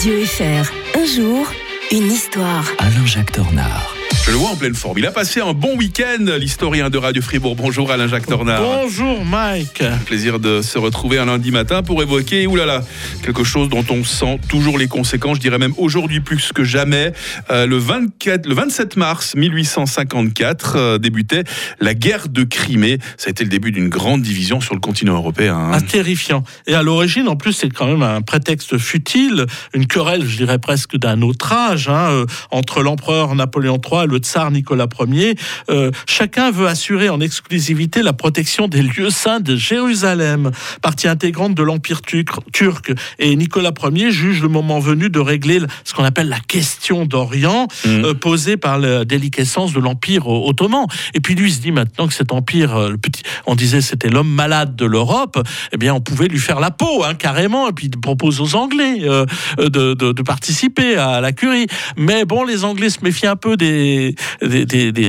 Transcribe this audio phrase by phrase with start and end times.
[0.00, 0.98] Radio FR.
[0.98, 1.46] Un jour,
[1.92, 2.64] une histoire.
[2.78, 3.89] Alain-Jacques Tornard.
[4.26, 4.98] Je le vois en pleine forme.
[4.98, 7.56] Il a passé un bon week-end, l'historien de Radio Fribourg.
[7.56, 8.62] Bonjour Alain-Jacques Tornard.
[8.62, 9.82] Bonjour Mike.
[10.06, 12.84] Plaisir de se retrouver un lundi matin pour évoquer, oulala,
[13.24, 17.12] quelque chose dont on sent toujours les conséquences, je dirais même aujourd'hui plus que jamais.
[17.50, 21.44] Euh, le, 24, le 27 mars 1854 euh, débutait
[21.80, 22.98] la guerre de Crimée.
[23.16, 25.56] Ça a été le début d'une grande division sur le continent européen.
[25.56, 25.70] hein.
[25.72, 26.44] Ah, terrifiant.
[26.66, 30.58] Et à l'origine, en plus, c'est quand même un prétexte futile, une querelle, je dirais
[30.58, 35.34] presque d'un autre âge, hein, euh, entre l'empereur Napoléon III le tsar Nicolas Ier.
[35.70, 40.50] Euh, chacun veut assurer en exclusivité la protection des lieux saints de Jérusalem,
[40.82, 42.92] partie intégrante de l'Empire turc.
[43.18, 47.68] Et Nicolas Ier juge le moment venu de régler ce qu'on appelle la question d'Orient,
[47.84, 48.04] Mhm.
[48.04, 50.86] euh, posée par la déliquescence de l'Empire ottoman.
[51.14, 54.08] Et puis lui se dit maintenant que cet empire, euh, le petit, on disait c'était
[54.08, 57.68] l'homme malade de l'Europe, eh bien on pouvait lui faire la peau hein, carrément.
[57.68, 59.26] Et puis il propose aux Anglais euh,
[59.58, 61.66] de, de- participer à la curie.
[61.96, 64.14] Mais bon, les Anglais se méfient un peu des,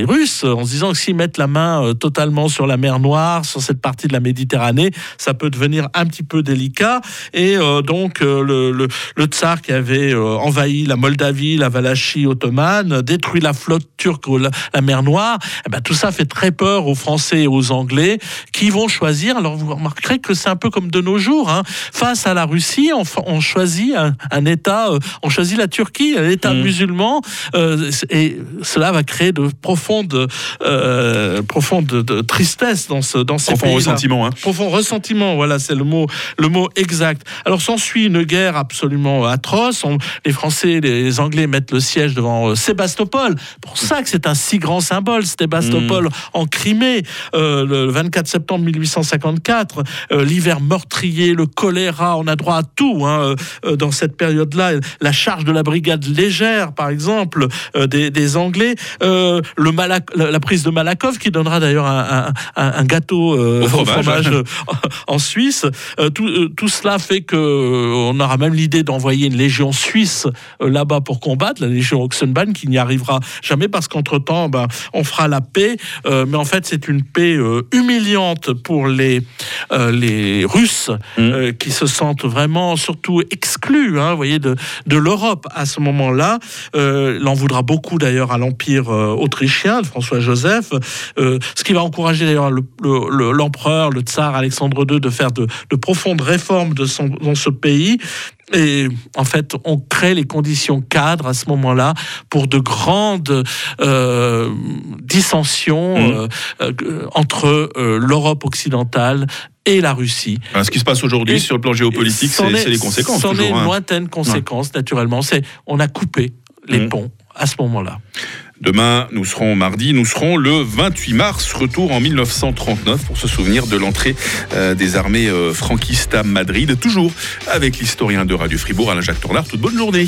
[0.07, 3.45] Russes en se disant que s'ils mettent la main euh, totalement sur la mer Noire,
[3.45, 7.01] sur cette partie de la Méditerranée, ça peut devenir un petit peu délicat.
[7.33, 12.91] Et euh, donc euh, le, tsar qui avait euh, envahi la Moldavie, la Valachie ottomane,
[12.93, 16.51] euh, détruit la flotte turque la, la mer Noire, eh ben, tout ça fait très
[16.51, 18.19] peur aux Français et aux Anglais
[18.51, 19.37] qui vont choisir.
[19.37, 21.49] Alors vous remarquerez que c'est un peu comme de nos jours.
[21.49, 21.63] hein.
[21.93, 22.91] Face à la Russie,
[23.25, 26.61] on, choisit un, un État, euh, on choisit la Turquie, un État Mhm.
[26.61, 27.21] musulman,
[27.55, 30.27] euh, et cela va créer de profondes,
[30.63, 34.25] euh, profondes de tristesse dans, ce, dans ces Profond ressentiment.
[34.25, 34.29] hein.
[34.41, 37.23] profond ressentiment, voilà, c'est le mot, le mot exact.
[37.45, 39.83] Alors s'ensuit une guerre absolument atroce.
[39.83, 43.35] On- les Français, les Anglais mettent le siège devant euh, Sébastopol.
[43.61, 49.83] Pour ça que c'est un si grand symbole, Sébastopol en Crimée, le 24 septembre 1854.
[50.11, 54.73] euh, L'hiver meurtrier, le choléra, on a droit à tout hein, euh, dans cette période-là.
[55.01, 58.75] La charge de la brigade légère, par exemple, euh, des, des Anglais.
[59.03, 62.83] Euh, le Malak- la la prise de Malakoff, qui donnera d'ailleurs un, un- un- un
[62.85, 64.27] gâteau euh, Au fromage.
[64.29, 64.43] euh,
[65.07, 65.65] en Suisse.
[65.99, 69.71] Euh, tout, euh, tout cela fait que euh, on aura même l'idée d'envoyer une légion
[69.71, 70.27] suisse
[70.61, 75.03] euh, là-bas pour combattre, la légion Oxenban, qui n'y arrivera jamais parce qu'entre-temps, ben, on
[75.03, 75.77] fera la paix.
[76.05, 77.61] Euh, mais en fait, c'est une paix euh,
[78.01, 79.21] humiliante pour les,
[79.71, 80.89] euh, les Russes
[81.19, 84.55] euh, qui se sentent vraiment surtout exclus hein, voyez, de,
[84.87, 86.39] de l'Europe à ce moment-là.
[86.75, 90.71] Euh, il en voudra beaucoup d'ailleurs à l'Empire euh, autrichien de François-Joseph,
[91.17, 95.31] ce qui va encourager d'ailleurs le- le- le- l'empereur, le, tsar Alexandre II de faire
[95.31, 97.99] de, de profondes réformes de son, dans ce pays.
[98.53, 101.93] Et en fait, on crée les conditions cadres à ce moment-là
[102.29, 103.43] pour de grandes
[103.81, 104.49] euh,
[105.01, 106.27] dissensions Mhm.
[106.61, 109.27] euh, euh, entre euh, l'Europe occidentale
[109.65, 110.39] et la Russie.
[110.63, 113.21] Ce qui se passe aujourd'hui sur le plan géopolitique, c'est est- c'est les conséquences.
[113.21, 113.63] C'en est une hein.
[113.63, 115.21] lointaine conséquence, naturellement.
[115.21, 116.33] C'est on a coupé
[116.67, 116.89] les Mhm.
[116.89, 117.99] ponts à ce moment-là.
[118.61, 123.65] Demain, nous serons mardi, nous serons le 28 mars, retour en 1939 pour se souvenir
[123.65, 124.15] de l'entrée
[124.53, 127.11] euh, des armées euh, franquistes à Madrid, toujours
[127.47, 129.47] avec l'historien de Radio Fribourg, Alain Jacques Tornard.
[129.47, 130.05] Toute bonne journée.